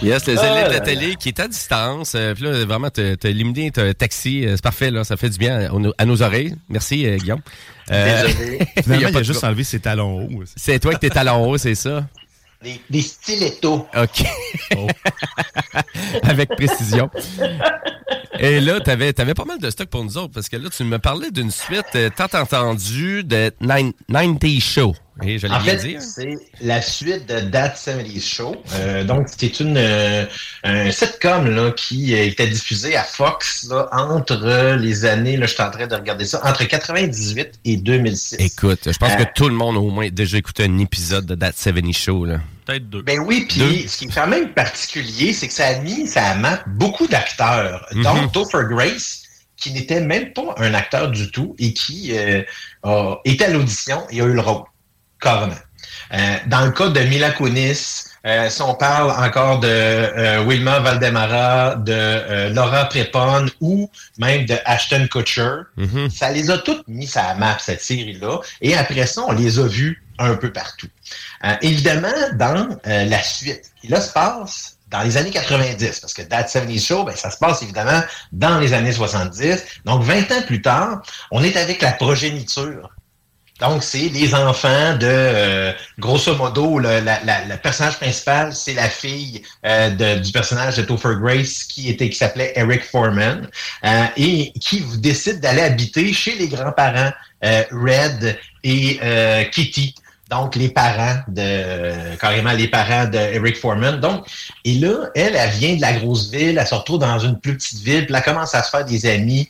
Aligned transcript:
Yes, 0.00 0.26
les 0.26 0.36
aînés 0.38 0.68
de 0.68 0.72
la 0.72 0.80
télé 0.80 1.16
qui 1.16 1.28
est 1.30 1.40
à 1.40 1.48
distance. 1.48 2.12
Euh, 2.14 2.32
puis 2.34 2.44
là, 2.44 2.64
vraiment, 2.64 2.88
t'as 2.88 3.16
éliminé 3.24 3.72
un 3.76 3.92
taxi. 3.92 4.46
euh, 4.46 4.52
C'est 4.54 4.62
parfait, 4.62 4.90
là. 4.92 5.02
Ça 5.02 5.16
fait 5.16 5.28
du 5.28 5.38
bien 5.38 5.58
à, 5.58 5.68
nos- 5.70 5.92
à 5.98 6.04
nos 6.04 6.22
oreilles. 6.22 6.54
Merci, 6.68 7.04
euh, 7.06 7.16
Guillaume. 7.16 7.40
Euh, 7.90 8.26
Désolé. 8.28 8.58
Finalement, 8.82 9.08
il 9.08 9.16
a 9.16 9.22
juste 9.24 9.42
enlevé 9.44 9.64
ses 9.64 9.80
talons 9.80 10.20
hauts. 10.22 10.42
C'est 10.54 10.78
toi 10.78 10.92
qui 10.94 11.00
t'es 11.00 11.10
talon 11.10 11.44
haut, 11.50 11.58
c'est 11.58 11.74
ça? 11.74 12.06
Des, 12.62 12.80
des 12.88 13.00
stilettos. 13.02 13.88
OK. 13.96 14.24
Avec 16.22 16.50
précision. 16.50 17.10
Et 18.38 18.60
là, 18.60 18.80
tu 18.80 18.90
avais, 18.90 19.12
pas 19.12 19.44
mal 19.44 19.58
de 19.58 19.68
stock 19.70 19.88
pour 19.88 20.04
nous 20.04 20.16
autres, 20.16 20.32
parce 20.32 20.48
que 20.48 20.56
là, 20.56 20.68
tu 20.70 20.84
me 20.84 20.98
parlais 20.98 21.30
d'une 21.32 21.50
suite 21.50 21.86
euh, 21.96 22.08
tant 22.16 22.26
entendue 22.38 23.24
de 23.24 23.52
Nine- 23.60 23.92
90 24.08 24.60
Show. 24.60 24.94
Et 25.22 25.38
je 25.38 25.46
l'ai 25.48 25.52
En 25.54 25.60
bien 25.60 25.76
fait, 25.78 25.88
dit. 25.88 25.96
c'est 26.00 26.38
la 26.60 26.80
suite 26.80 27.26
de 27.28 27.40
That 27.50 27.74
70 27.76 28.20
Show. 28.24 28.56
Euh, 28.74 29.02
donc, 29.04 29.26
c'est 29.36 29.58
une 29.60 29.76
euh, 29.76 30.24
un 30.62 30.90
sitcom 30.92 31.50
là, 31.50 31.72
qui 31.72 32.14
était 32.14 32.46
diffusé 32.46 32.96
à 32.96 33.02
Fox 33.02 33.66
là, 33.68 33.88
entre 33.92 34.76
les 34.76 35.04
années, 35.04 35.36
là, 35.36 35.46
je 35.46 35.54
suis 35.54 35.62
en 35.62 35.70
train 35.70 35.86
de 35.88 35.94
regarder 35.94 36.24
ça, 36.24 36.40
entre 36.44 36.64
98 36.64 37.60
et 37.64 37.76
2006. 37.76 38.36
Écoute, 38.38 38.80
je 38.92 38.96
pense 38.98 39.12
Euh, 39.12 39.24
que 39.24 39.32
tout 39.34 39.48
le 39.48 39.54
monde 39.54 39.76
a 39.76 39.80
au 39.80 39.90
moins 39.90 40.08
déjà 40.08 40.38
écouté 40.38 40.64
un 40.64 40.78
épisode 40.78 41.26
de 41.26 41.34
That 41.34 41.52
70 41.56 41.92
Show. 41.92 42.24
Là. 42.24 42.40
Peut-être 42.64 42.88
deux. 42.88 43.02
Ben 43.02 43.18
oui, 43.18 43.46
puis 43.48 43.88
ce 43.88 43.96
qui 43.98 44.04
est 44.04 44.14
quand 44.14 44.26
même 44.28 44.50
particulier, 44.52 45.32
c'est 45.32 45.48
que 45.48 45.54
ça 45.54 45.66
a 45.68 45.78
mis, 45.80 46.06
ça 46.06 46.24
a 46.26 46.34
map 46.36 46.60
beaucoup 46.66 47.06
d'acteurs, 47.08 47.86
Mhm. 47.92 48.02
dont 48.02 48.28
Topher 48.28 48.64
Grace, 48.68 49.22
qui 49.56 49.72
n'était 49.72 50.00
même 50.00 50.32
pas 50.32 50.54
un 50.58 50.72
acteur 50.74 51.10
du 51.10 51.30
tout 51.32 51.56
et 51.58 51.72
qui 51.72 52.12
euh, 52.16 52.42
a 52.84 53.16
été 53.24 53.46
à 53.46 53.48
l'audition 53.50 54.02
et 54.10 54.20
a 54.20 54.24
eu 54.24 54.32
le 54.34 54.40
rôle, 54.40 54.62
carrément. 55.20 55.54
Euh, 56.12 56.36
dans 56.46 56.64
le 56.64 56.72
cas 56.72 56.88
de 56.88 57.00
Mila 57.00 57.30
Kunis, 57.32 58.04
euh, 58.26 58.48
si 58.50 58.62
on 58.62 58.74
parle 58.74 59.10
encore 59.10 59.60
de 59.60 59.68
euh, 59.68 60.42
Wilma 60.44 60.80
Valdemara, 60.80 61.76
de 61.76 61.92
euh, 61.92 62.48
Laura 62.50 62.86
Prepon 62.86 63.46
ou 63.60 63.90
même 64.18 64.44
de 64.46 64.56
Ashton 64.64 65.06
Kutcher, 65.10 65.50
Mhm. 65.76 66.10
ça 66.10 66.30
les 66.30 66.50
a 66.50 66.58
toutes 66.58 66.86
mis 66.88 67.10
à 67.14 67.28
la 67.28 67.34
map, 67.34 67.56
cette 67.60 67.82
série-là. 67.82 68.38
Et 68.60 68.76
après 68.76 69.06
ça, 69.06 69.22
on 69.26 69.32
les 69.32 69.58
a 69.58 69.66
vus 69.66 70.02
un 70.18 70.34
peu 70.34 70.52
partout. 70.52 70.88
Euh, 71.44 71.54
évidemment, 71.62 72.08
dans 72.34 72.68
euh, 72.86 73.04
la 73.04 73.22
suite, 73.22 73.70
qui 73.80 73.88
là 73.88 74.00
se 74.00 74.12
passe 74.12 74.76
dans 74.90 75.02
les 75.02 75.16
années 75.18 75.30
90, 75.30 76.00
parce 76.00 76.14
que 76.14 76.22
That 76.22 76.48
70 76.48 76.84
Show, 76.86 77.04
ben, 77.04 77.14
ça 77.14 77.30
se 77.30 77.36
passe 77.38 77.62
évidemment 77.62 78.02
dans 78.32 78.58
les 78.58 78.72
années 78.72 78.92
70. 78.92 79.62
Donc, 79.84 80.02
20 80.02 80.32
ans 80.32 80.42
plus 80.46 80.62
tard, 80.62 81.02
on 81.30 81.42
est 81.44 81.56
avec 81.56 81.82
la 81.82 81.92
progéniture. 81.92 82.90
Donc, 83.60 83.82
c'est 83.82 84.08
les 84.10 84.34
enfants 84.34 84.96
de, 84.96 85.06
euh, 85.06 85.72
grosso 85.98 86.34
modo, 86.36 86.78
le, 86.78 87.00
la, 87.00 87.18
la- 87.24 87.56
personnage 87.56 87.96
principal, 87.96 88.54
c'est 88.54 88.74
la 88.74 88.88
fille 88.88 89.42
euh, 89.66 89.90
de- 89.90 90.20
du 90.22 90.30
personnage 90.30 90.76
de 90.76 90.82
Topher 90.82 91.16
Grace 91.20 91.64
qui 91.64 91.88
était 91.88 92.08
qui 92.08 92.16
s'appelait 92.16 92.52
Eric 92.54 92.84
Foreman 92.84 93.48
euh, 93.84 94.04
et 94.16 94.52
qui 94.60 94.84
décide 94.98 95.40
d'aller 95.40 95.62
habiter 95.62 96.12
chez 96.12 96.36
les 96.36 96.46
grands-parents 96.48 97.10
euh, 97.44 97.64
Red 97.72 98.38
et 98.62 99.48
Kitty. 99.50 99.94
Donc, 100.30 100.54
les 100.56 100.68
parents 100.68 101.16
de, 101.26 102.14
carrément 102.16 102.52
les 102.52 102.68
parents 102.68 103.06
de 103.06 103.54
Foreman. 103.54 103.98
Donc, 103.98 104.26
et 104.64 104.74
là, 104.74 105.08
elle, 105.14 105.34
elle 105.34 105.50
vient 105.50 105.74
de 105.74 105.80
la 105.80 105.94
grosse 105.94 106.30
ville, 106.30 106.58
elle 106.58 106.66
se 106.66 106.74
retrouve 106.74 106.98
dans 106.98 107.18
une 107.18 107.40
plus 107.40 107.56
petite 107.56 107.80
ville, 107.80 108.04
puis 108.06 108.14
elle 108.14 108.22
commence 108.22 108.54
à 108.54 108.62
se 108.62 108.70
faire 108.70 108.84
des 108.84 109.06
amis. 109.06 109.48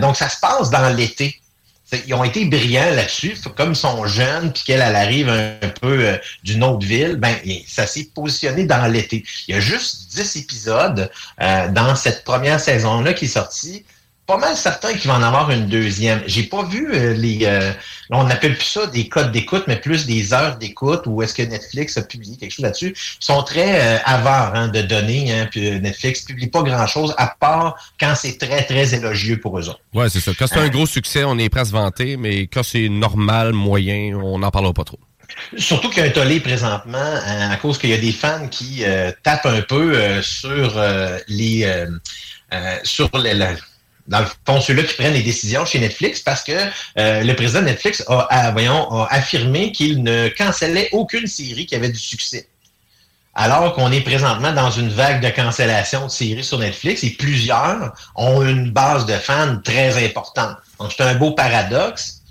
Donc, 0.00 0.16
ça 0.16 0.28
se 0.28 0.40
passe 0.40 0.68
dans 0.70 0.88
l'été. 0.94 1.40
Ils 2.06 2.14
ont 2.14 2.24
été 2.24 2.44
brillants 2.46 2.90
là-dessus. 2.90 3.36
Comme 3.56 3.70
ils 3.70 3.76
sont 3.76 4.06
jeunes, 4.06 4.52
puis 4.52 4.64
qu'elle 4.64 4.80
elle 4.80 4.96
arrive 4.96 5.28
un 5.28 5.68
peu 5.80 6.06
euh, 6.06 6.16
d'une 6.42 6.64
autre 6.64 6.86
ville, 6.86 7.16
ben 7.16 7.34
ça 7.66 7.86
s'est 7.86 8.08
positionné 8.12 8.64
dans 8.64 8.86
l'été. 8.86 9.24
Il 9.46 9.54
y 9.54 9.58
a 9.58 9.60
juste 9.60 10.10
10 10.14 10.36
épisodes 10.36 11.10
euh, 11.40 11.68
dans 11.68 11.94
cette 11.94 12.24
première 12.24 12.60
saison-là 12.60 13.12
qui 13.12 13.26
est 13.26 13.28
sortie. 13.28 13.84
Pas 14.26 14.38
mal 14.38 14.56
certain 14.56 14.92
qu'il 14.94 15.08
va 15.08 15.16
en 15.18 15.22
avoir 15.22 15.52
une 15.52 15.66
deuxième. 15.68 16.20
J'ai 16.26 16.42
pas 16.42 16.64
vu 16.64 16.92
euh, 16.92 17.14
les. 17.14 17.40
euh, 17.44 17.72
on 18.10 18.24
n'appelle 18.24 18.54
plus 18.56 18.64
ça 18.66 18.86
des 18.88 19.08
codes 19.08 19.30
d'écoute, 19.30 19.62
mais 19.68 19.76
plus 19.76 20.04
des 20.04 20.32
heures 20.34 20.56
d'écoute. 20.56 21.02
Ou 21.06 21.22
est-ce 21.22 21.32
que 21.32 21.42
Netflix 21.42 21.96
a 21.96 22.02
publié 22.02 22.36
quelque 22.36 22.50
chose 22.50 22.64
là-dessus 22.64 22.96
Ils 23.20 23.24
sont 23.24 23.42
très 23.44 23.80
euh, 23.80 23.98
avares 24.04 24.54
hein, 24.56 24.66
de 24.66 24.82
données. 24.82 25.32
Hein, 25.32 25.46
puis 25.48 25.68
euh, 25.68 25.78
Netflix 25.78 26.22
publie 26.22 26.48
pas 26.48 26.62
grand-chose 26.62 27.14
à 27.18 27.28
part 27.38 27.76
quand 28.00 28.14
c'est 28.16 28.36
très 28.36 28.64
très 28.64 28.94
élogieux 28.94 29.38
pour 29.38 29.58
eux 29.60 29.68
autres. 29.68 29.78
Ouais, 29.94 30.08
c'est 30.10 30.18
ça. 30.20 30.32
Quand 30.36 30.48
c'est 30.48 30.58
un 30.58 30.68
gros 30.70 30.86
succès, 30.86 31.22
on 31.22 31.38
est 31.38 31.48
prêt 31.48 31.60
à 31.60 31.64
se 31.64 31.72
vanter, 31.72 32.16
mais 32.16 32.48
quand 32.48 32.64
c'est 32.64 32.88
normal, 32.88 33.52
moyen, 33.52 34.16
on 34.20 34.40
n'en 34.40 34.50
parlera 34.50 34.72
pas 34.74 34.84
trop. 34.84 34.98
Surtout 35.56 35.88
qu'il 35.88 35.98
y 36.02 36.06
a 36.06 36.08
un 36.08 36.12
tollé 36.12 36.40
présentement 36.40 36.98
euh, 36.98 37.50
à 37.52 37.56
cause 37.58 37.78
qu'il 37.78 37.90
y 37.90 37.94
a 37.94 37.98
des 37.98 38.12
fans 38.12 38.48
qui 38.48 38.82
tapent 39.22 39.46
un 39.46 39.60
peu 39.62 40.20
sur 40.22 40.80
les 41.28 41.66
sur 42.82 43.10
les, 43.18 43.34
la- 43.34 43.54
dans 44.08 44.20
le 44.20 44.26
fond 44.46 44.60
ceux-là 44.60 44.82
qui 44.82 44.94
prennent 44.94 45.14
les 45.14 45.22
décisions 45.22 45.64
chez 45.64 45.78
Netflix 45.78 46.20
parce 46.20 46.42
que 46.42 46.52
euh, 46.98 47.22
le 47.22 47.34
président 47.34 47.60
de 47.60 47.66
Netflix 47.66 48.04
a, 48.08 48.54
affirmé 49.10 49.72
qu'il 49.72 50.02
ne 50.02 50.28
cancellait 50.28 50.88
aucune 50.92 51.26
série 51.26 51.66
qui 51.66 51.74
avait 51.74 51.88
du 51.88 51.98
succès. 51.98 52.48
alors 53.34 53.74
qu'on 53.74 53.92
est 53.92 54.00
présentement 54.00 54.52
dans 54.52 54.70
une 54.70 54.88
vague 54.88 55.22
de 55.22 55.28
cancellation 55.30 56.06
de 56.06 56.10
séries 56.10 56.44
sur 56.44 56.58
Netflix 56.58 57.04
et 57.04 57.10
plusieurs 57.10 57.92
ont 58.14 58.42
une 58.42 58.70
base 58.70 59.06
de 59.06 59.14
fans 59.14 59.58
très 59.62 60.04
importante. 60.04 60.56
Donc, 60.78 60.92
c'est 60.96 61.02
un 61.02 61.14
beau 61.14 61.32
paradoxe. 61.32 62.22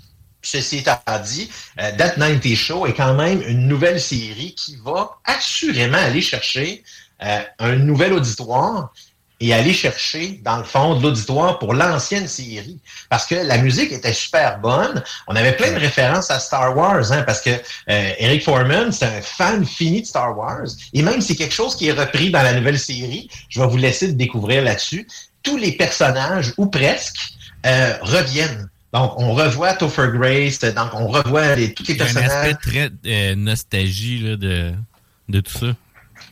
Ceci 0.42 0.78
étant 0.78 0.98
dit, 1.24 1.50
euh, 1.80 1.90
That 1.96 2.10
90 2.10 2.56
Show 2.56 2.86
est 2.86 2.94
quand 2.94 3.14
même 3.14 3.42
une 3.42 3.66
nouvelle 3.66 4.00
série 4.00 4.54
qui 4.54 4.76
va 4.84 5.10
assurément 5.24 5.98
aller 5.98 6.22
chercher 6.22 6.84
euh, 7.22 7.40
un 7.58 7.76
nouvel 7.76 8.12
auditoire 8.12 8.92
et 9.38 9.52
aller 9.52 9.74
chercher, 9.74 10.40
dans 10.42 10.56
le 10.56 10.64
fond, 10.64 10.98
de 10.98 11.02
l'auditoire 11.02 11.58
pour 11.58 11.74
l'ancienne 11.74 12.26
série. 12.26 12.78
Parce 13.10 13.26
que 13.26 13.34
la 13.34 13.58
musique 13.58 13.92
était 13.92 14.12
super 14.12 14.58
bonne. 14.60 15.02
On 15.26 15.36
avait 15.36 15.52
plein 15.52 15.72
de 15.72 15.78
références 15.78 16.30
à 16.30 16.38
Star 16.38 16.74
Wars, 16.76 17.12
hein, 17.12 17.22
parce 17.22 17.42
que 17.42 17.50
euh, 17.50 18.10
Eric 18.18 18.42
Foreman, 18.44 18.92
c'est 18.92 19.04
un 19.04 19.20
fan 19.20 19.64
fini 19.66 20.00
de 20.02 20.06
Star 20.06 20.36
Wars. 20.36 20.66
Et 20.94 21.02
même 21.02 21.20
si 21.20 21.28
c'est 21.28 21.36
quelque 21.36 21.54
chose 21.54 21.76
qui 21.76 21.88
est 21.88 21.92
repris 21.92 22.30
dans 22.30 22.42
la 22.42 22.54
nouvelle 22.54 22.78
série, 22.78 23.28
je 23.50 23.60
vais 23.60 23.66
vous 23.66 23.76
laisser 23.76 24.06
le 24.06 24.14
découvrir 24.14 24.62
là-dessus. 24.62 25.06
Tous 25.42 25.58
les 25.58 25.72
personnages, 25.72 26.54
ou 26.56 26.66
presque, 26.66 27.34
euh, 27.66 27.92
reviennent. 28.00 28.70
Donc, 28.94 29.20
on 29.20 29.34
revoit 29.34 29.74
Topher 29.74 30.08
Grace, 30.14 30.60
donc 30.60 30.94
on 30.94 31.08
revoit 31.08 31.54
les, 31.56 31.74
tous 31.74 31.86
les 31.88 31.96
personnages. 31.96 32.30
un 32.30 32.34
aspect 32.34 32.54
très 32.54 32.90
euh, 33.06 33.34
nostalgie 33.34 34.20
là, 34.20 34.36
de, 34.36 34.72
de 35.28 35.40
tout 35.40 35.58
ça. 35.58 35.66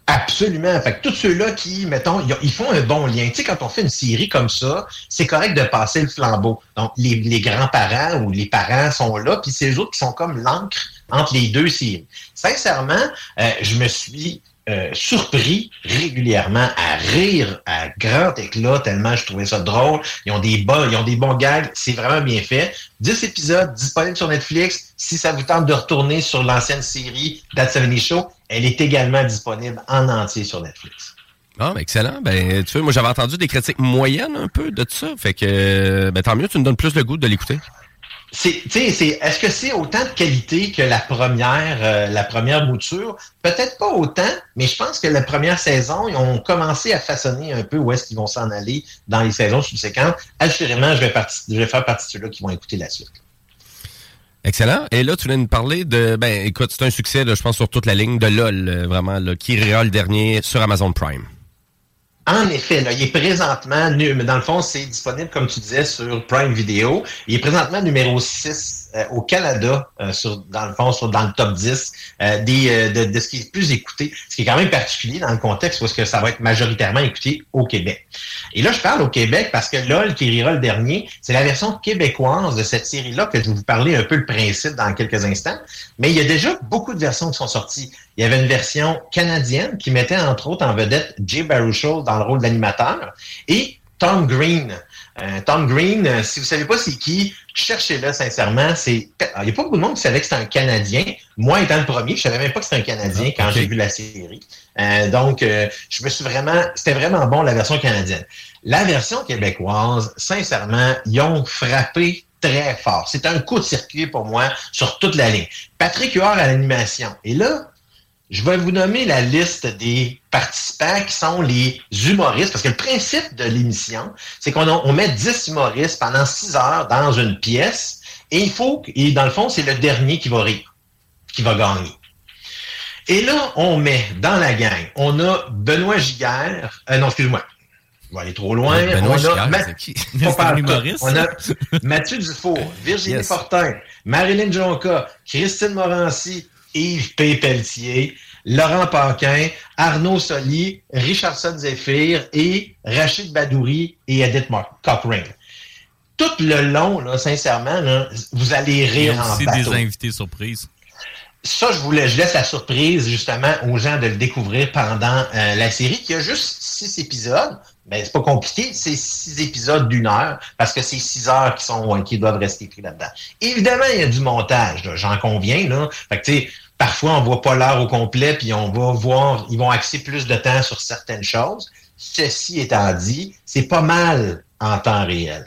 Absolument. 0.06 0.78
Fait 0.82 0.96
que 0.96 1.08
tous 1.08 1.14
ceux-là 1.14 1.52
qui, 1.52 1.86
mettons, 1.86 2.20
ils 2.42 2.52
font 2.52 2.70
un 2.70 2.82
bon 2.82 3.06
lien. 3.06 3.28
Tu 3.28 3.36
sais, 3.36 3.44
quand 3.44 3.62
on 3.62 3.70
fait 3.70 3.80
une 3.80 3.88
série 3.88 4.28
comme 4.28 4.50
ça, 4.50 4.86
c'est 5.08 5.26
correct 5.26 5.56
de 5.56 5.62
passer 5.62 6.02
le 6.02 6.08
flambeau. 6.08 6.60
Donc, 6.76 6.92
les, 6.98 7.40
grands-parents 7.40 8.20
ou 8.22 8.30
les 8.30 8.46
parents 8.46 8.90
sont 8.90 9.16
là, 9.16 9.38
puis 9.38 9.50
c'est 9.50 9.70
eux 9.70 9.78
autres 9.78 9.92
qui 9.92 9.98
sont 9.98 10.12
comme 10.12 10.42
l'encre 10.42 10.78
entre 11.10 11.32
les 11.32 11.48
deux 11.48 11.68
séries. 11.68 12.06
Sincèrement, 12.34 13.02
euh, 13.40 13.50
je 13.62 13.76
me 13.76 13.88
suis 13.88 14.42
euh, 14.68 14.88
surpris 14.94 15.70
régulièrement 15.84 16.68
à 16.76 16.96
rire 16.96 17.60
à 17.66 17.88
grand 17.98 18.32
éclat 18.38 18.78
tellement 18.78 19.14
je 19.14 19.26
trouvais 19.26 19.44
ça 19.44 19.60
drôle. 19.60 20.00
Ils 20.24 20.32
ont 20.32 20.38
des 20.38 20.58
bons, 20.58 20.88
ils 20.90 20.96
ont 20.96 21.04
des 21.04 21.16
bons 21.16 21.34
gags, 21.34 21.70
c'est 21.74 21.92
vraiment 21.92 22.22
bien 22.22 22.40
fait. 22.40 22.74
10 23.00 23.24
épisodes 23.24 23.74
disponibles 23.74 24.16
sur 24.16 24.28
Netflix. 24.28 24.94
Si 24.96 25.18
ça 25.18 25.32
vous 25.32 25.42
tente 25.42 25.66
de 25.66 25.74
retourner 25.74 26.22
sur 26.22 26.42
l'ancienne 26.42 26.80
série 26.80 27.44
That 27.56 27.68
70 27.68 28.00
Show, 28.00 28.26
elle 28.48 28.64
est 28.64 28.80
également 28.80 29.22
disponible 29.24 29.82
en 29.86 30.08
entier 30.08 30.44
sur 30.44 30.62
Netflix. 30.62 31.14
Ah, 31.58 31.74
excellent. 31.78 32.20
Ben, 32.22 32.64
tu 32.64 32.72
vois, 32.72 32.82
moi, 32.82 32.92
j'avais 32.92 33.08
entendu 33.08 33.36
des 33.36 33.46
critiques 33.46 33.78
moyennes 33.78 34.36
un 34.36 34.48
peu 34.48 34.70
de 34.72 34.84
ça. 34.88 35.08
Fait 35.16 35.34
que, 35.34 36.10
ben, 36.10 36.22
tant 36.22 36.34
mieux, 36.34 36.48
tu 36.48 36.58
me 36.58 36.64
donnes 36.64 36.76
plus 36.76 36.94
le 36.94 37.04
goût 37.04 37.16
de 37.16 37.26
l'écouter 37.26 37.58
c'est, 38.34 39.18
est-ce 39.22 39.38
que 39.38 39.50
c'est 39.50 39.72
autant 39.72 40.02
de 40.04 40.10
qualité 40.10 40.72
que 40.72 40.82
la 40.82 40.98
première, 40.98 41.78
euh, 41.82 42.08
la 42.08 42.24
première 42.24 42.66
mouture? 42.66 43.16
Peut-être 43.42 43.78
pas 43.78 43.88
autant, 43.88 44.22
mais 44.56 44.66
je 44.66 44.76
pense 44.76 44.98
que 44.98 45.06
la 45.06 45.22
première 45.22 45.58
saison, 45.58 46.08
ils 46.08 46.16
ont 46.16 46.38
commencé 46.38 46.92
à 46.92 46.98
façonner 46.98 47.52
un 47.52 47.62
peu 47.62 47.78
où 47.78 47.92
est-ce 47.92 48.06
qu'ils 48.06 48.16
vont 48.16 48.26
s'en 48.26 48.50
aller 48.50 48.84
dans 49.06 49.22
les 49.22 49.30
saisons 49.30 49.62
subséquentes. 49.62 50.16
Assurément, 50.40 50.94
je 50.96 51.00
vais, 51.00 51.10
faire 51.66 51.84
partie 51.84 52.06
de 52.06 52.12
ceux-là 52.12 52.28
qui 52.28 52.42
vont 52.42 52.50
écouter 52.50 52.76
la 52.76 52.90
suite. 52.90 53.12
Excellent. 54.42 54.86
Et 54.90 55.04
là, 55.04 55.16
tu 55.16 55.28
viens 55.28 55.38
de 55.38 55.46
parler 55.46 55.84
de, 55.84 56.16
ben, 56.16 56.44
écoute, 56.44 56.70
c'est 56.76 56.84
un 56.84 56.90
succès, 56.90 57.24
je 57.26 57.42
pense, 57.42 57.56
sur 57.56 57.68
toute 57.68 57.86
la 57.86 57.94
ligne 57.94 58.18
de 58.18 58.26
LOL, 58.26 58.68
euh, 58.68 58.86
vraiment, 58.86 59.18
là, 59.18 59.36
qui 59.36 59.56
le 59.56 59.88
dernier 59.90 60.42
sur 60.42 60.60
Amazon 60.60 60.92
Prime. 60.92 61.24
En 62.26 62.48
effet, 62.48 62.80
là, 62.80 62.92
il 62.92 63.02
est 63.02 63.12
présentement, 63.12 63.90
mais 63.96 64.24
dans 64.24 64.36
le 64.36 64.42
fond, 64.42 64.62
c'est 64.62 64.86
disponible, 64.86 65.28
comme 65.28 65.46
tu 65.46 65.60
disais, 65.60 65.84
sur 65.84 66.26
Prime 66.26 66.54
Video. 66.54 67.02
Il 67.26 67.34
est 67.34 67.38
présentement 67.38 67.82
numéro 67.82 68.18
6 68.18 68.83
euh, 68.94 69.04
au 69.10 69.22
Canada, 69.22 69.88
euh, 70.00 70.12
sur, 70.12 70.36
dans 70.50 70.66
le 70.66 70.72
fond, 70.72 70.92
sur, 70.92 71.08
dans 71.08 71.24
le 71.24 71.32
top 71.32 71.54
10 71.54 71.92
euh, 72.22 72.44
des, 72.44 72.90
de, 72.90 73.04
de, 73.06 73.20
ce 73.20 73.28
qui 73.28 73.38
est 73.38 73.52
plus 73.52 73.72
écouté, 73.72 74.12
ce 74.28 74.36
qui 74.36 74.42
est 74.42 74.44
quand 74.44 74.56
même 74.56 74.70
particulier 74.70 75.18
dans 75.18 75.32
le 75.32 75.38
contexte 75.38 75.80
parce 75.80 75.92
que 75.92 76.04
ça 76.04 76.20
va 76.20 76.28
être 76.28 76.38
majoritairement 76.38 77.00
écouté 77.00 77.42
au 77.52 77.64
Québec. 77.64 78.06
Et 78.52 78.62
là, 78.62 78.70
je 78.70 78.80
parle 78.80 79.02
au 79.02 79.08
Québec 79.08 79.50
parce 79.50 79.68
que 79.68 79.78
LOL, 79.88 80.14
qui 80.14 80.30
rira 80.30 80.52
le 80.52 80.60
dernier, 80.60 81.08
c'est 81.22 81.32
la 81.32 81.42
version 81.42 81.76
québécoise 81.78 82.54
de 82.54 82.62
cette 82.62 82.86
série-là 82.86 83.26
que 83.26 83.42
je 83.42 83.48
vais 83.48 83.56
vous 83.56 83.64
parler 83.64 83.96
un 83.96 84.04
peu 84.04 84.14
le 84.14 84.26
principe 84.26 84.76
dans 84.76 84.94
quelques 84.94 85.24
instants. 85.24 85.58
Mais 85.98 86.10
il 86.10 86.16
y 86.16 86.20
a 86.20 86.24
déjà 86.24 86.56
beaucoup 86.62 86.94
de 86.94 87.00
versions 87.00 87.32
qui 87.32 87.38
sont 87.38 87.48
sorties. 87.48 87.90
Il 88.16 88.22
y 88.22 88.24
avait 88.24 88.40
une 88.40 88.46
version 88.46 89.00
canadienne 89.10 89.76
qui 89.76 89.90
mettait 89.90 90.18
entre 90.18 90.46
autres 90.46 90.64
en 90.64 90.72
vedette 90.72 91.16
Jay 91.26 91.42
Baruchel 91.42 92.04
dans 92.04 92.18
le 92.18 92.22
rôle 92.22 92.40
d'animateur 92.40 93.12
et 93.48 93.80
Tom 93.98 94.26
Green. 94.26 94.72
Euh, 95.22 95.40
Tom 95.46 95.66
Green, 95.68 96.06
euh, 96.06 96.22
si 96.24 96.40
vous 96.40 96.46
savez 96.46 96.64
pas 96.64 96.76
c'est 96.76 96.98
qui, 96.98 97.34
cherchez-le 97.54 98.12
sincèrement. 98.12 98.74
C'est, 98.74 98.94
il 98.94 99.44
n'y 99.44 99.50
a 99.50 99.52
pas 99.52 99.62
beaucoup 99.62 99.76
de 99.76 99.80
monde 99.82 99.94
qui 99.94 100.00
savait 100.00 100.18
que 100.18 100.26
c'était 100.26 100.42
un 100.42 100.46
Canadien. 100.46 101.04
Moi 101.36 101.60
étant 101.60 101.78
le 101.78 101.86
premier, 101.86 102.16
je 102.16 102.22
savais 102.22 102.38
même 102.38 102.52
pas 102.52 102.60
que 102.60 102.66
c'était 102.66 102.76
un 102.76 102.96
Canadien 102.96 103.30
quand 103.36 103.50
j'ai 103.50 103.66
vu 103.66 103.76
la 103.76 103.88
série. 103.88 104.40
Euh, 104.80 105.08
donc, 105.10 105.38
je 105.40 106.04
me 106.04 106.08
suis 106.08 106.24
vraiment, 106.24 106.60
c'était 106.74 106.94
vraiment 106.94 107.26
bon 107.26 107.42
la 107.42 107.54
version 107.54 107.78
canadienne. 107.78 108.24
La 108.64 108.82
version 108.82 109.22
québécoise, 109.24 110.12
sincèrement, 110.16 110.94
ils 111.06 111.20
ont 111.20 111.44
frappé 111.44 112.24
très 112.40 112.74
fort. 112.74 113.08
C'est 113.08 113.24
un 113.26 113.38
coup 113.38 113.58
de 113.58 113.64
circuit 113.64 114.06
pour 114.06 114.24
moi 114.24 114.52
sur 114.72 114.98
toute 114.98 115.14
la 115.14 115.30
ligne. 115.30 115.46
Patrick 115.78 116.14
Huard 116.14 116.38
à 116.38 116.46
l'animation. 116.48 117.14
Et 117.22 117.34
là, 117.34 117.70
je 118.34 118.42
vais 118.42 118.56
vous 118.56 118.72
nommer 118.72 119.04
la 119.04 119.20
liste 119.20 119.64
des 119.76 120.20
participants 120.32 121.04
qui 121.06 121.12
sont 121.12 121.40
les 121.40 121.80
humoristes, 122.08 122.50
parce 122.50 122.64
que 122.64 122.68
le 122.68 122.74
principe 122.74 123.36
de 123.36 123.44
l'émission, 123.44 124.12
c'est 124.40 124.50
qu'on 124.50 124.68
on 124.68 124.92
met 124.92 125.08
10 125.08 125.48
humoristes 125.48 126.00
pendant 126.00 126.26
6 126.26 126.56
heures 126.56 126.88
dans 126.88 127.12
une 127.12 127.38
pièce, 127.38 128.00
et 128.32 128.40
il 128.40 128.50
faut, 128.50 128.82
et 128.88 129.12
dans 129.12 129.24
le 129.24 129.30
fond, 129.30 129.48
c'est 129.48 129.62
le 129.62 129.74
dernier 129.76 130.18
qui 130.18 130.28
va 130.28 130.42
rire, 130.42 130.74
qui 131.32 131.42
va 131.42 131.54
gagner. 131.54 131.92
Et 133.06 133.22
là, 133.22 133.52
on 133.54 133.76
met 133.76 134.04
dans 134.20 134.36
la 134.36 134.52
gang, 134.54 134.90
on 134.96 135.20
a 135.20 135.46
Benoît 135.52 135.98
Giguère, 135.98 136.82
euh, 136.90 136.98
non, 136.98 137.06
excuse-moi, 137.06 137.44
je 138.10 138.16
vais 138.16 138.22
aller 138.22 138.34
trop 138.34 138.56
loin. 138.56 138.84
Benoît 138.84 139.16
on, 139.16 139.38
a 139.38 139.46
on 141.02 141.16
a 141.16 141.26
Mathieu 141.84 142.18
Dufour, 142.18 142.58
Virginie 142.82 143.22
Fortin, 143.22 143.74
Marilyn 144.04 144.50
Jonca, 144.50 145.06
Christine 145.24 145.74
Morancy, 145.74 146.48
Yves 146.74 147.14
P. 147.14 147.36
Pelletier, 147.36 148.16
Laurent 148.44 148.86
Paquin, 148.86 149.48
Arnaud 149.76 150.18
Soli, 150.18 150.82
Richardson 150.92 151.56
Zephyr 151.56 152.26
et 152.32 152.74
Rachid 152.84 153.32
Badouri 153.32 153.96
et 154.06 154.20
Edith 154.20 154.48
Cochrane. 154.82 155.24
Tout 156.16 156.30
le 156.40 156.62
long, 156.62 157.00
là, 157.00 157.18
sincèrement, 157.18 158.06
vous 158.32 158.54
allez 158.54 158.86
rire 158.86 159.14
en 159.14 159.44
bateau. 159.44 159.50
C'est 159.64 159.70
des 159.70 159.76
invités 159.76 160.12
surprises. 160.12 160.68
Ça, 161.42 161.72
je 161.72 161.78
voulais, 161.78 162.08
je 162.08 162.16
laisse 162.16 162.32
la 162.32 162.44
surprise 162.44 163.06
justement 163.06 163.52
aux 163.68 163.76
gens 163.76 163.98
de 163.98 164.06
le 164.06 164.16
découvrir 164.16 164.72
pendant 164.72 165.24
euh, 165.34 165.54
la 165.56 165.70
série 165.70 165.98
qui 165.98 166.14
a 166.14 166.20
juste 166.20 166.62
six 166.62 166.98
épisodes. 166.98 167.58
Mais 167.86 168.02
c'est 168.02 168.12
pas 168.12 168.22
compliqué, 168.22 168.72
c'est 168.72 168.96
six 168.96 169.40
épisodes 169.40 169.88
d'une 169.90 170.06
heure 170.06 170.38
parce 170.56 170.72
que 170.72 170.80
c'est 170.80 170.98
six 170.98 171.28
heures 171.28 171.54
qui 171.54 171.64
sont 171.66 172.02
qui 172.02 172.18
doivent 172.18 172.38
rester 172.38 172.66
pris 172.66 172.80
là-dedans. 172.80 173.10
Évidemment, 173.42 173.84
il 173.92 174.00
y 174.00 174.02
a 174.04 174.06
du 174.06 174.20
montage, 174.20 174.90
j'en 174.94 175.18
conviens 175.18 175.68
là. 175.68 175.90
Fait 176.08 176.18
que 176.18 176.24
tu 176.24 176.32
sais, 176.32 176.50
Parfois, 176.78 177.12
on 177.12 177.22
voit 177.22 177.40
pas 177.40 177.54
l'heure 177.54 177.80
au 177.80 177.86
complet, 177.86 178.36
puis 178.36 178.52
on 178.52 178.70
va 178.70 178.92
voir, 178.92 179.46
ils 179.50 179.58
vont 179.58 179.70
axer 179.70 180.00
plus 180.02 180.26
de 180.26 180.34
temps 180.34 180.62
sur 180.62 180.80
certaines 180.80 181.22
choses. 181.22 181.70
Ceci 181.96 182.60
étant 182.60 182.92
dit, 182.94 183.36
c'est 183.46 183.68
pas 183.68 183.80
mal 183.80 184.44
en 184.60 184.78
temps 184.78 185.06
réel. 185.06 185.44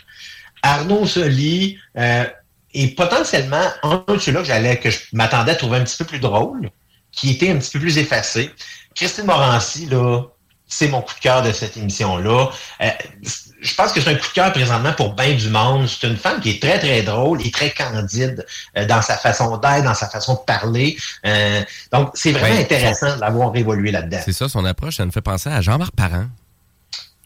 Arnaud 0.63 1.05
Soli 1.05 1.77
euh, 1.97 2.25
est 2.73 2.95
potentiellement 2.95 3.65
un 3.83 4.03
de 4.07 4.17
ceux-là 4.17 4.39
que 4.41 4.47
j'allais, 4.47 4.79
que 4.79 4.89
je 4.89 4.99
m'attendais 5.13 5.51
à 5.51 5.55
trouver 5.55 5.77
un 5.77 5.83
petit 5.83 5.97
peu 5.97 6.05
plus 6.05 6.19
drôle, 6.19 6.69
qui 7.11 7.31
était 7.31 7.51
un 7.51 7.57
petit 7.57 7.71
peu 7.71 7.79
plus 7.79 7.97
effacé. 7.97 8.51
Christine 8.95 9.25
Morancy, 9.25 9.85
là, 9.87 10.23
c'est 10.67 10.89
mon 10.89 11.01
coup 11.01 11.13
de 11.15 11.19
cœur 11.19 11.41
de 11.41 11.51
cette 11.51 11.77
émission-là. 11.77 12.49
Euh, 12.81 12.89
je 13.61 13.73
pense 13.73 13.91
que 13.91 14.01
c'est 14.01 14.09
un 14.09 14.15
coup 14.15 14.27
de 14.27 14.33
cœur 14.33 14.51
présentement 14.51 14.93
pour 14.93 15.13
bien 15.13 15.33
du 15.33 15.49
monde. 15.49 15.87
C'est 15.87 16.07
une 16.07 16.17
femme 16.17 16.41
qui 16.41 16.51
est 16.51 16.61
très, 16.61 16.77
très 16.77 17.01
drôle 17.01 17.41
et 17.45 17.51
très 17.51 17.71
candide 17.71 18.45
euh, 18.77 18.85
dans 18.85 19.01
sa 19.01 19.17
façon 19.17 19.57
d'être, 19.57 19.83
dans 19.83 19.93
sa 19.93 20.09
façon 20.09 20.35
de 20.35 20.39
parler. 20.39 20.97
Euh, 21.25 21.61
donc, 21.91 22.11
c'est 22.13 22.31
vraiment 22.33 22.59
intéressant 22.59 23.15
de 23.15 23.21
l'avoir 23.21 23.55
évolué 23.55 23.91
là-dedans. 23.91 24.19
C'est 24.23 24.33
ça, 24.33 24.49
son 24.49 24.65
approche, 24.65 24.97
ça 24.97 25.05
me 25.05 25.11
fait 25.11 25.21
penser 25.21 25.49
à 25.49 25.61
Jean-Marc 25.61 25.95
Parent. 25.95 26.25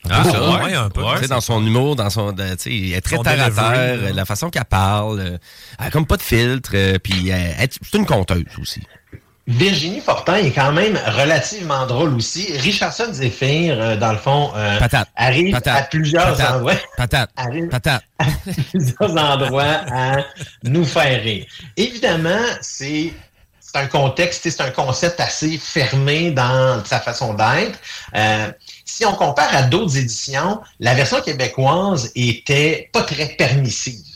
Ah, 0.10 0.24
ça, 0.24 0.64
ouais, 0.64 0.74
un 0.74 0.90
peu. 0.90 1.04
dans 1.28 1.42
son 1.42 1.64
humour, 1.64 1.96
dans 1.96 2.10
son, 2.10 2.36
elle 2.36 2.58
est 2.74 3.02
très 3.02 3.20
terre 3.20 3.44
à 3.44 3.52
terre, 3.52 4.14
la 4.16 4.26
façon 4.26 4.50
qu'elle 4.50 4.66
parle, 4.66 5.40
elle 5.80 5.86
a 5.86 5.92
comme 5.92 6.08
pas 6.08 6.18
de 6.18 6.24
filtre, 6.24 6.72
puis 6.98 7.32
c'est 7.32 7.98
une 7.98 8.08
conteuse 8.08 8.46
aussi. 8.60 8.82
Virginie 9.52 10.00
Fortin 10.02 10.36
est 10.36 10.52
quand 10.52 10.72
même 10.72 10.98
relativement 11.06 11.86
drôle 11.86 12.16
aussi. 12.16 12.58
Richardson 12.58 13.12
Zephyr, 13.12 13.80
euh, 13.80 13.98
dans 13.98 14.14
le 14.14 14.18
fond, 14.18 14.52
euh, 14.56 14.80
arrive 15.16 15.56
à 15.66 15.82
plusieurs 15.84 16.40
endroits. 16.54 16.74
arrive 17.36 17.70
à 17.74 18.26
plusieurs 18.72 19.18
endroits 19.18 19.82
à 19.92 20.18
nous 20.64 20.86
faire 20.86 21.22
rire. 21.22 21.46
Évidemment, 21.76 22.46
c'est 22.62 23.14
un 23.74 23.88
contexte, 23.88 24.50
c'est 24.50 24.62
un 24.62 24.72
concept 24.72 25.20
assez 25.20 25.58
fermé 25.58 26.32
dans 26.32 26.84
sa 26.86 27.00
façon 27.00 27.34
d'être. 27.34 27.80
Euh, 28.16 28.52
si 28.86 29.06
on 29.06 29.14
compare 29.14 29.56
à 29.56 29.64
d'autres 29.64 29.98
éditions, 29.98 30.62
la 30.80 30.94
version 30.94 31.22
québécoise 31.22 32.12
était 32.16 32.90
pas 32.92 33.04
très 33.04 33.28
permissive. 33.28 34.11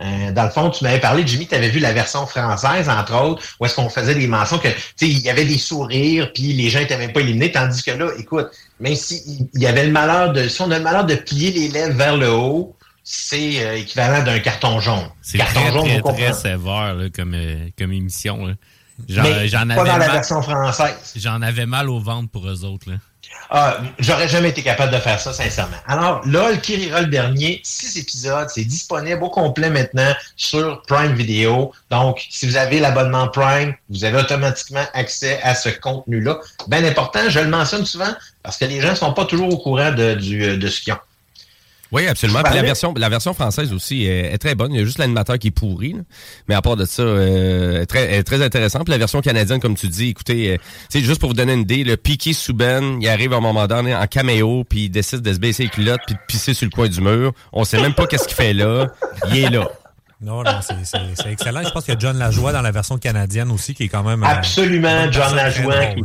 Euh, 0.00 0.30
dans 0.32 0.44
le 0.44 0.50
fond, 0.50 0.70
tu 0.70 0.84
m'avais 0.84 1.00
parlé, 1.00 1.26
Jimmy, 1.26 1.46
tu 1.46 1.54
avais 1.54 1.70
vu 1.70 1.80
la 1.80 1.92
version 1.92 2.24
française, 2.26 2.88
entre 2.88 3.20
autres, 3.20 3.42
où 3.58 3.66
est-ce 3.66 3.74
qu'on 3.74 3.88
faisait 3.88 4.14
des 4.14 4.28
mentions 4.28 4.58
que, 4.58 4.68
tu 4.68 4.74
sais, 4.96 5.08
il 5.08 5.18
y 5.18 5.28
avait 5.28 5.44
des 5.44 5.58
sourires, 5.58 6.32
puis 6.32 6.52
les 6.52 6.70
gens 6.70 6.78
étaient 6.78 6.98
même 6.98 7.12
pas 7.12 7.20
éliminés, 7.20 7.50
tandis 7.50 7.82
que 7.82 7.90
là, 7.90 8.08
écoute, 8.16 8.46
même 8.78 8.94
si 8.94 9.48
il 9.54 9.60
y 9.60 9.66
avait 9.66 9.84
le 9.84 9.90
malheur 9.90 10.32
de, 10.32 10.46
si 10.46 10.62
on 10.62 10.70
a 10.70 10.78
le 10.78 10.84
malheur 10.84 11.04
de 11.04 11.16
plier 11.16 11.50
les 11.50 11.68
lèvres 11.68 11.96
vers 11.96 12.16
le 12.16 12.30
haut, 12.30 12.76
c'est 13.02 13.64
euh, 13.64 13.78
équivalent 13.78 14.22
d'un 14.22 14.38
carton 14.38 14.78
jaune. 14.80 15.08
C'est 15.22 15.38
carton 15.38 15.60
très, 15.60 15.72
jaune, 15.72 16.14
très, 16.14 16.32
sévère 16.32 16.94
là, 16.94 17.08
comme, 17.14 17.34
euh, 17.34 17.68
comme 17.76 17.92
émission. 17.92 18.46
là. 18.46 18.54
Mais 19.08 19.14
pas 19.14 19.20
avais, 19.20 19.74
dans 19.74 19.84
la 19.84 20.08
version 20.08 20.42
française. 20.42 21.14
j'en 21.16 21.40
avais 21.40 21.66
mal 21.66 21.88
au 21.88 22.00
ventre 22.00 22.30
pour 22.30 22.48
eux 22.48 22.64
autres. 22.64 22.90
Là. 22.90 22.96
Ah, 23.50 23.78
j'aurais 23.98 24.28
jamais 24.28 24.50
été 24.50 24.62
capable 24.62 24.92
de 24.92 24.98
faire 24.98 25.18
ça, 25.18 25.32
sincèrement. 25.32 25.76
Alors, 25.86 26.20
là, 26.26 26.50
le 26.50 26.56
qui 26.58 26.76
rira 26.76 27.00
le 27.00 27.06
dernier, 27.06 27.60
six 27.64 27.96
épisodes, 27.96 28.48
c'est 28.50 28.64
disponible 28.64 29.22
au 29.22 29.30
complet 29.30 29.70
maintenant 29.70 30.12
sur 30.36 30.82
Prime 30.82 31.14
Video. 31.14 31.72
Donc, 31.90 32.26
si 32.30 32.46
vous 32.46 32.56
avez 32.56 32.78
l'abonnement 32.78 33.28
Prime, 33.28 33.74
vous 33.88 34.04
avez 34.04 34.18
automatiquement 34.18 34.84
accès 34.92 35.40
à 35.42 35.54
ce 35.54 35.70
contenu-là. 35.70 36.38
Bien 36.66 36.84
important, 36.84 37.20
je 37.28 37.40
le 37.40 37.48
mentionne 37.48 37.86
souvent 37.86 38.14
parce 38.42 38.58
que 38.58 38.66
les 38.66 38.80
gens 38.80 38.90
ne 38.90 38.96
sont 38.96 39.14
pas 39.14 39.24
toujours 39.24 39.52
au 39.52 39.58
courant 39.58 39.92
de, 39.92 40.14
du, 40.14 40.58
de 40.58 40.68
ce 40.68 40.82
qu'ils 40.82 40.92
ont. 40.92 40.98
Oui, 41.90 42.06
absolument. 42.06 42.42
Puis 42.42 42.54
la 42.54 42.62
version, 42.62 42.92
la 42.96 43.08
version 43.08 43.32
française 43.32 43.72
aussi 43.72 44.04
est, 44.04 44.32
est 44.32 44.38
très 44.38 44.54
bonne. 44.54 44.72
Il 44.74 44.78
y 44.78 44.82
a 44.82 44.84
juste 44.84 44.98
l'animateur 44.98 45.38
qui 45.38 45.48
est 45.48 45.50
pourri. 45.52 45.94
là. 45.94 46.00
Mais 46.48 46.54
à 46.54 46.60
part 46.60 46.76
de 46.76 46.84
ça, 46.84 47.02
euh, 47.02 47.76
elle 47.76 47.82
est 47.82 47.86
très, 47.86 48.14
est 48.16 48.22
très 48.22 48.42
intéressante. 48.42 48.84
Puis 48.84 48.92
la 48.92 48.98
version 48.98 49.20
canadienne, 49.22 49.58
comme 49.58 49.74
tu 49.74 49.88
dis, 49.88 50.08
écoutez, 50.10 50.52
euh, 50.52 50.56
c'est 50.90 51.00
juste 51.00 51.18
pour 51.20 51.30
vous 51.30 51.34
donner 51.34 51.54
une 51.54 51.60
idée, 51.60 51.84
le 51.84 51.96
Piqué 51.96 52.32
Souben, 52.34 52.98
il 53.00 53.08
arrive 53.08 53.32
à 53.32 53.36
un 53.36 53.40
moment 53.40 53.66
donné 53.66 53.94
en 53.94 54.06
caméo, 54.06 54.64
puis 54.68 54.84
il 54.84 54.88
décide 54.90 55.20
de 55.22 55.32
se 55.32 55.38
baisser 55.38 55.62
les 55.64 55.68
culottes 55.70 56.00
puis 56.06 56.14
de 56.14 56.20
pisser 56.28 56.52
sur 56.52 56.66
le 56.66 56.70
coin 56.70 56.88
du 56.88 57.00
mur. 57.00 57.32
On 57.52 57.64
sait 57.64 57.80
même 57.80 57.94
pas 57.94 58.06
qu'est-ce 58.06 58.26
qu'il 58.28 58.36
fait 58.36 58.52
là. 58.52 58.88
Il 59.30 59.38
est 59.38 59.48
là. 59.50 59.66
Non, 60.20 60.42
non, 60.42 60.50
c'est- 60.60 60.74
c'est 60.84 60.98
c'est 61.14 61.30
excellent. 61.32 61.62
Je 61.64 61.70
pense 61.70 61.84
qu'il 61.84 61.94
y 61.94 61.96
a 61.96 62.00
John 62.00 62.18
Lajoie 62.18 62.52
dans 62.52 62.60
la 62.60 62.72
version 62.72 62.98
canadienne 62.98 63.50
aussi, 63.52 63.72
qui 63.72 63.84
est 63.84 63.88
quand 63.88 64.02
même. 64.02 64.24
euh, 64.24 64.26
Absolument, 64.26 65.10
John 65.12 65.34
Lajoie. 65.36 65.86
qui. 65.94 66.02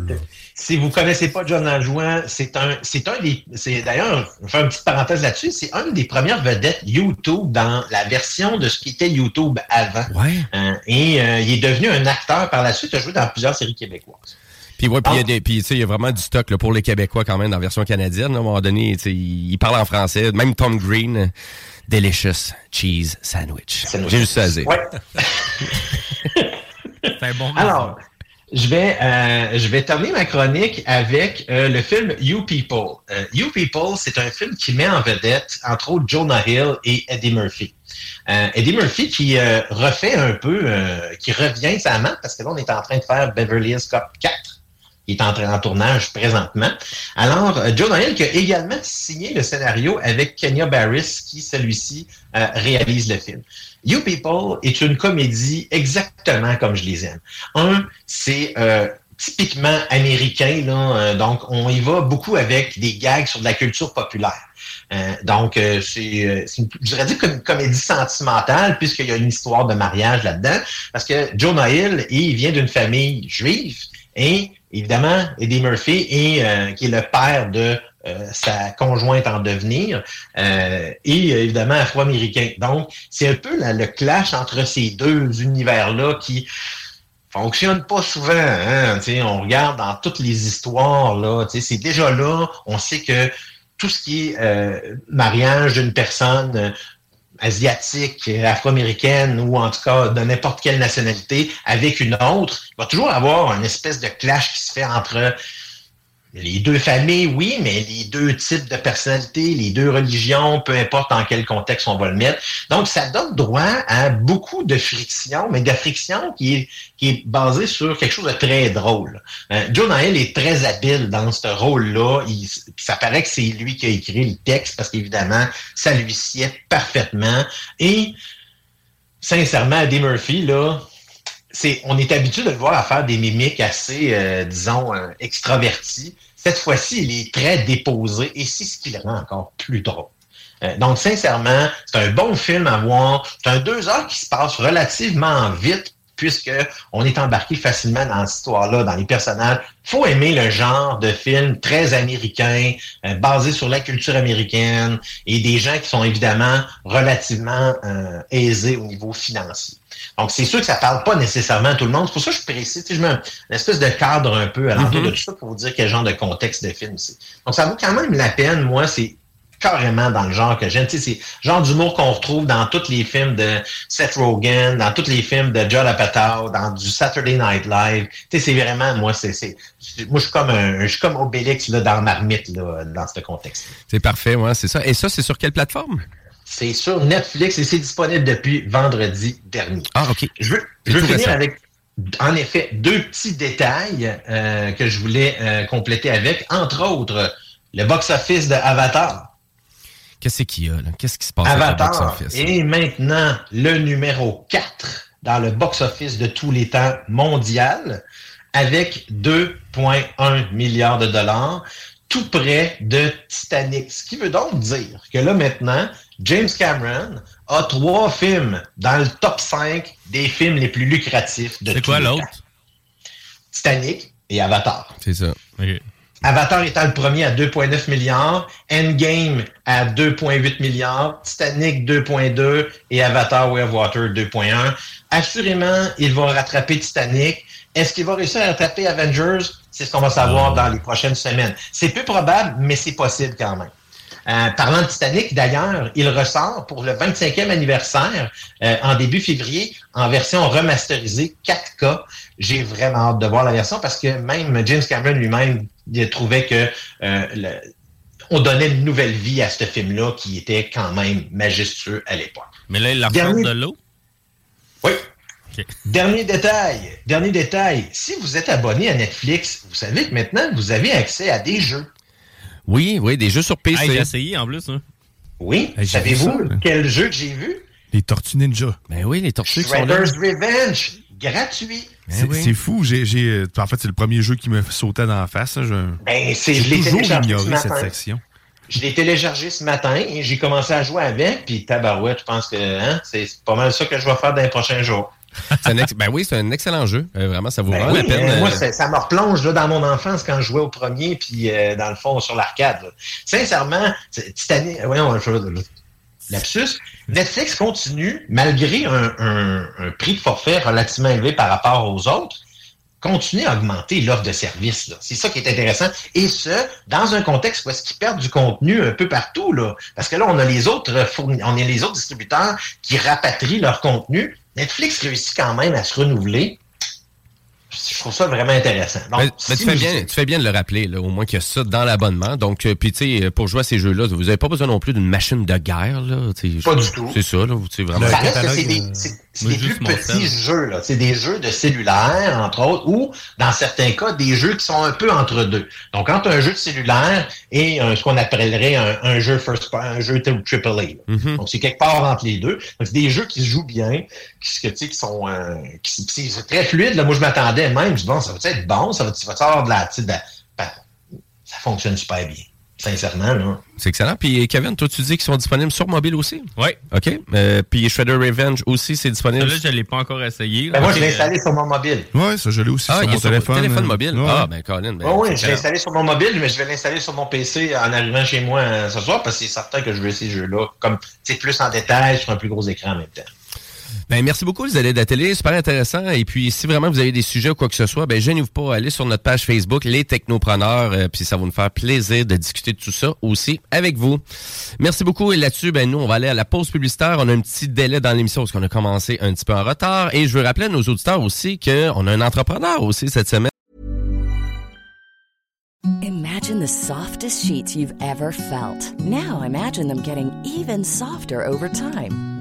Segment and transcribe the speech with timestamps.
[0.55, 4.49] Si vous connaissez pas John Lajoie, c'est un, c'est un des, c'est d'ailleurs, je vais
[4.51, 8.69] faire une petite parenthèse là-dessus, c'est une des premières vedettes YouTube dans la version de
[8.69, 10.05] ce qui était YouTube avant.
[10.21, 10.33] Ouais.
[10.53, 13.27] Euh, et euh, il est devenu un acteur par la suite, il a joué dans
[13.29, 14.37] plusieurs séries québécoises.
[14.77, 15.23] Puis ouais, puis il y a Ah.
[15.23, 17.37] des, puis tu sais, il y a vraiment du stock là, pour les Québécois quand
[17.37, 18.31] même dans la version canadienne.
[18.33, 18.37] là.
[18.37, 20.31] à un moment donné, il parle en français.
[20.33, 21.31] Même Tom Green,
[21.87, 23.85] delicious cheese sandwich.
[23.87, 24.11] Sandwich.
[24.11, 24.67] J'ai juste ça à dire.
[24.67, 24.79] Ouais.
[27.03, 27.97] C'est un bon Alors,
[28.53, 32.97] je vais, euh, je vais terminer ma chronique avec euh, le film You People.
[33.09, 37.03] Euh, you People, c'est un film qui met en vedette, entre autres, Jonah Hill et
[37.07, 37.73] Eddie Murphy.
[38.29, 42.43] Euh, Eddie Murphy qui euh, refait un peu, euh, qui revient sa main, parce que
[42.43, 44.62] là, on est en train de faire Beverly Hills Cop 4
[45.05, 46.69] qui est en en tournage présentement.
[47.15, 52.07] Alors, euh, Jonah Hill qui a également signé le scénario avec Kenya Barris, qui, celui-ci,
[52.35, 53.41] euh, réalise le film.
[53.83, 57.19] You People est une comédie exactement comme je les aime.
[57.55, 63.27] Un, c'est euh, typiquement américain, là, euh, donc on y va beaucoup avec des gags
[63.27, 64.47] sur de la culture populaire.
[65.23, 69.65] Donc, c'est, euh, je dirais dire comme une comédie sentimentale, puisqu'il y a une histoire
[69.65, 70.59] de mariage là-dedans,
[70.91, 73.75] parce que Jonah Hill, il vient d'une famille juive,
[74.15, 79.39] et évidemment, Eddie Murphy, est, euh, qui est le père de euh, sa conjointe en
[79.39, 80.03] devenir,
[80.37, 82.49] euh, et euh, évidemment afro-américain.
[82.57, 86.47] Donc, c'est un peu le clash entre ces deux univers-là qui
[87.29, 88.33] fonctionne pas souvent.
[88.33, 88.99] Hein?
[89.23, 93.31] On regarde dans toutes les histoires, là, c'est déjà là, on sait que
[93.77, 96.73] tout ce qui est euh, mariage d'une personne
[97.43, 102.75] asiatique, euh, afro-américaine ou en tout cas de n'importe quelle nationalité avec une autre, il
[102.77, 105.35] va toujours avoir une espèce de clash qui se fait entre
[106.33, 111.11] les deux familles, oui, mais les deux types de personnalités, les deux religions, peu importe
[111.11, 112.41] en quel contexte on va le mettre.
[112.71, 117.67] Donc, ça donne droit à beaucoup de friction, mais de friction qui est, qui basée
[117.67, 119.21] sur quelque chose de très drôle.
[119.51, 122.25] Euh, Hill est très habile dans ce rôle-là.
[122.77, 126.49] Ça paraît que c'est lui qui a écrit le texte parce qu'évidemment, ça lui sied
[126.67, 127.45] parfaitement.
[127.79, 128.15] Et
[129.21, 130.79] sincèrement, Eddie Murphy, là,
[131.85, 136.15] on est habitué de le voir à faire des mimiques assez, euh, disons, euh, extraverties.
[136.35, 140.07] Cette fois-ci, il est très déposé et c'est ce qui le rend encore plus drôle.
[140.63, 143.25] Euh, donc, sincèrement, c'est un bon film à voir.
[143.43, 145.92] C'est un deux heures qui se passe relativement vite
[146.23, 146.51] puisque
[146.93, 149.59] on est embarqué facilement dans cette histoire-là, dans les personnages.
[149.83, 152.71] faut aimer le genre de film très américain,
[153.05, 158.77] euh, basé sur la culture américaine et des gens qui sont évidemment relativement euh, aisés
[158.77, 159.77] au niveau financier.
[160.17, 162.07] Donc, c'est sûr que ça parle pas nécessairement à tout le monde.
[162.07, 164.71] C'est pour ça que je précise, je mets un- une espèce de cadre un peu
[164.71, 167.15] à l'entour de tout ça pour vous dire quel genre de contexte de film c'est.
[167.45, 168.61] Donc, ça vaut quand même la peine.
[168.61, 169.17] Moi, c'est
[169.63, 170.85] carrément dans le genre que j'aime.
[170.87, 174.77] Tu sais, c'est le genre d'humour qu'on retrouve dans tous les films de Seth Rogen,
[174.77, 178.07] dans tous les films de Judd Apatow, dans du Saturday Night Live.
[178.29, 179.55] Tu sais, c'est vraiment, moi, c'est,
[180.09, 183.21] moi, je suis comme un, je suis comme Obélix, là, dans Marmite, là, dans ce
[183.21, 183.67] contexte.
[183.87, 184.85] C'est parfait, ouais, c'est ça.
[184.85, 186.01] Et ça, c'est sur quelle plateforme?
[186.43, 189.83] C'est sur Netflix et c'est disponible depuis vendredi dernier.
[189.95, 190.27] Ah, OK.
[190.41, 191.31] Je veux, je veux finir récent.
[191.31, 191.61] avec,
[192.19, 197.33] en effet, deux petits détails euh, que je voulais euh, compléter avec, entre autres,
[197.73, 199.32] le box-office de Avatar.
[200.23, 200.89] Qu'est-ce qu'il y a, là?
[200.97, 202.33] Qu'est-ce qui se passe Avatar box-office?
[202.39, 208.05] est maintenant le numéro 4 dans le box-office de tous les temps mondial
[208.53, 211.65] avec 2,1 milliards de dollars,
[212.07, 213.91] tout près de Titanic.
[213.91, 215.89] Ce qui veut donc dire que là maintenant,
[216.21, 217.15] James Cameron
[217.47, 221.91] a trois films dans le top 5 des films les plus lucratifs de C'est tous
[221.91, 222.21] quoi les l'autre?
[222.21, 222.37] temps.
[223.51, 224.95] Titanic et Avatar.
[225.01, 225.33] C'est ça.
[225.59, 225.81] Ok.
[226.25, 233.51] Avatar étant le premier à 2,9 milliards, Endgame à 2,8 milliards, Titanic 2,2 et Avatar
[233.51, 234.73] Way of Water 2,1.
[235.11, 237.45] Assurément, il va rattraper Titanic.
[237.75, 239.45] Est-ce qu'il va réussir à rattraper Avengers?
[239.69, 241.53] C'est ce qu'on va savoir dans les prochaines semaines.
[241.73, 243.69] C'est peu probable, mais c'est possible quand même.
[244.29, 248.31] Euh, parlant de Titanic, d'ailleurs, il ressort pour le 25e anniversaire
[248.63, 251.99] euh, en début février en version remasterisée 4K.
[252.39, 255.67] J'ai vraiment hâte de voir la version parce que même James Cameron lui-même
[256.09, 256.67] trouvait que
[257.03, 257.49] euh, le,
[258.29, 262.43] on donnait une nouvelle vie à ce film-là qui était quand même majestueux à l'époque.
[262.69, 263.77] Mais là, il la Dernier- de l'eau?
[264.83, 264.91] Oui.
[265.85, 267.85] Dernier détail, dernier détail.
[267.91, 271.59] Si vous êtes abonné à Netflix, vous savez que maintenant vous avez accès à des
[271.61, 271.85] jeux.
[272.65, 273.77] Oui, oui, des jeux sur PC.
[273.81, 274.67] Ah, j'ai essayé en plus.
[274.69, 274.81] Hein.
[275.39, 275.73] Oui.
[275.77, 277.57] Hey, vu Savez-vous quel jeu que j'ai vu?
[277.91, 278.79] Les Tortues Ninja.
[278.89, 280.03] ben oui, les tortues qui sont là.
[280.03, 281.87] Shredder's Revenge, gratuit.
[282.07, 282.53] Ben C'est oui.
[282.53, 282.83] fou.
[282.91, 285.57] Euh, en fait, c'est le premier jeu qui me sautait dans la face.
[285.57, 285.63] hein.
[285.63, 287.81] Je- Ben, J'ai l'ai toujours téléchargé ce ignoré cette matin.
[287.81, 288.19] section.
[288.69, 292.47] Je l'ai téléchargé ce matin et j'ai commencé à jouer avec, puis tabarouette, je pense
[292.47, 295.13] que hein, c'est pas mal ça que je vais faire dans les prochains jours.
[295.63, 297.07] C'est un ex- Ben oui, c'est un excellent jeu.
[297.17, 298.29] Euh, vraiment, ça vaut Ben vraiment oui, la peine.
[298.29, 301.15] euh, moi, euh, ça, me replonge là, dans mon enfance quand je jouais au premier,
[301.15, 302.79] puis euh, dans le fond, sur l'arcade.
[303.25, 305.31] Sincèrement, c'est- Titanic, voyons, je,
[306.29, 309.67] lapsus, Netflix continue, malgré un,
[309.99, 312.37] prix de forfait relativement élevé par rapport aux autres,
[313.01, 314.93] continue à augmenter l'offre de services.
[315.01, 315.89] C'est ça qui est intéressant.
[316.15, 316.49] Et ce,
[316.87, 319.51] dans un contexte où est-ce qu'ils perdent du contenu un peu partout.
[319.51, 319.75] Là.
[319.95, 323.59] Parce que là, on a les autres fourni- on a les autres distributeurs qui rapatrient
[323.59, 324.37] leur contenu.
[324.55, 326.59] Netflix réussit quand même à se renouveler.
[327.73, 328.99] Je trouve ça vraiment intéressant.
[329.11, 331.09] Donc, Ben, ben, tu, fais vous- bien, tu fais bien de le rappeler, là, au
[331.09, 332.37] moins qu'il y a ça dans l'abonnement.
[332.37, 334.79] Donc, euh, puis tu sais, pour jouer à ces jeux-là, vous n'avez pas besoin non
[334.79, 336.01] plus d'une machine de guerre.
[336.01, 337.09] Là, tu sais, Pas du tout.
[337.13, 338.07] C'est ça, là, tu sais, vraiment.
[338.07, 340.65] Ça reste que catalogue, c'est des, euh, c'est- des plus petits jeux.
[340.65, 340.81] là.
[340.83, 344.83] C'est des jeux de cellulaire, entre autres, ou, dans certains cas, des jeux qui sont
[344.83, 345.67] un peu entre deux.
[345.93, 349.69] Donc, entre un jeu de cellulaire et un- ce qu'on appellerait un, un jeu first
[349.73, 351.11] un jeu triple A.
[351.11, 351.37] Mhm.
[351.37, 352.53] Donc, c'est quelque part entre les deux.
[352.57, 354.03] Donc, c'est des jeux qui se jouent bien,
[354.39, 356.93] qui, sais, qui sont euh, qui, c'est très fluide.
[356.95, 357.03] Là.
[357.03, 357.97] Moi, je m'attendais même.
[357.97, 358.93] Je dis, bon, ça va être bon?
[358.93, 359.89] Ça va, vas avoir de la...
[359.97, 360.23] de la-
[360.57, 360.69] ben,
[361.43, 362.43] ça fonctionne super bien.
[362.77, 363.59] Sincèrement, là.
[363.77, 364.15] C'est excellent.
[364.15, 366.41] Puis, Kevin, toi, tu dis qu'ils sont disponibles sur mobile aussi?
[366.57, 366.77] Ouais.
[366.93, 367.19] OK.
[367.33, 369.45] Euh, puis, Shredder Revenge aussi, c'est disponible.
[369.45, 370.69] Là, je l'ai pas encore essayé.
[370.69, 372.03] Ben, moi, je l'ai installé sur mon mobile.
[372.13, 373.55] Ouais, ça, je l'ai aussi Ah, sur mon téléphone.
[373.55, 374.17] téléphone mobile.
[374.19, 374.25] ouais.
[374.27, 374.93] Ah, ben, Colin.
[374.93, 377.13] Ben, Oui, oui, c'est je l'ai installé sur mon mobile, mais je vais l'installer sur
[377.13, 380.01] mon PC en arrivant chez moi euh, ce soir parce que c'est certain que je
[380.01, 382.95] veux essayer ce jeu-là, comme c'est plus en détail sur un plus gros écran en
[382.95, 383.21] même temps.
[384.13, 385.33] Ben, merci beaucoup, les allées de la télé.
[385.33, 386.07] Super intéressant.
[386.07, 388.45] Et puis, si vraiment vous avez des sujets ou quoi que ce soit, ben, gênez-vous
[388.45, 388.75] pas.
[388.75, 390.91] Allez sur notre page Facebook, Les Technopreneurs.
[390.93, 394.19] euh, puis, ça va nous faire plaisir de discuter de tout ça aussi avec vous.
[394.77, 395.33] Merci beaucoup.
[395.33, 397.15] Et là-dessus, ben, nous, on va aller à la pause publicitaire.
[397.21, 399.63] On a un petit délai dans l'émission parce qu'on a commencé un petit peu en
[399.63, 400.13] retard.
[400.13, 403.49] Et je veux rappeler à nos auditeurs aussi qu'on a un entrepreneur aussi cette semaine.
[406.03, 408.93] Imagine the softest sheets you've ever felt.
[408.99, 412.32] Now imagine them getting even softer over time.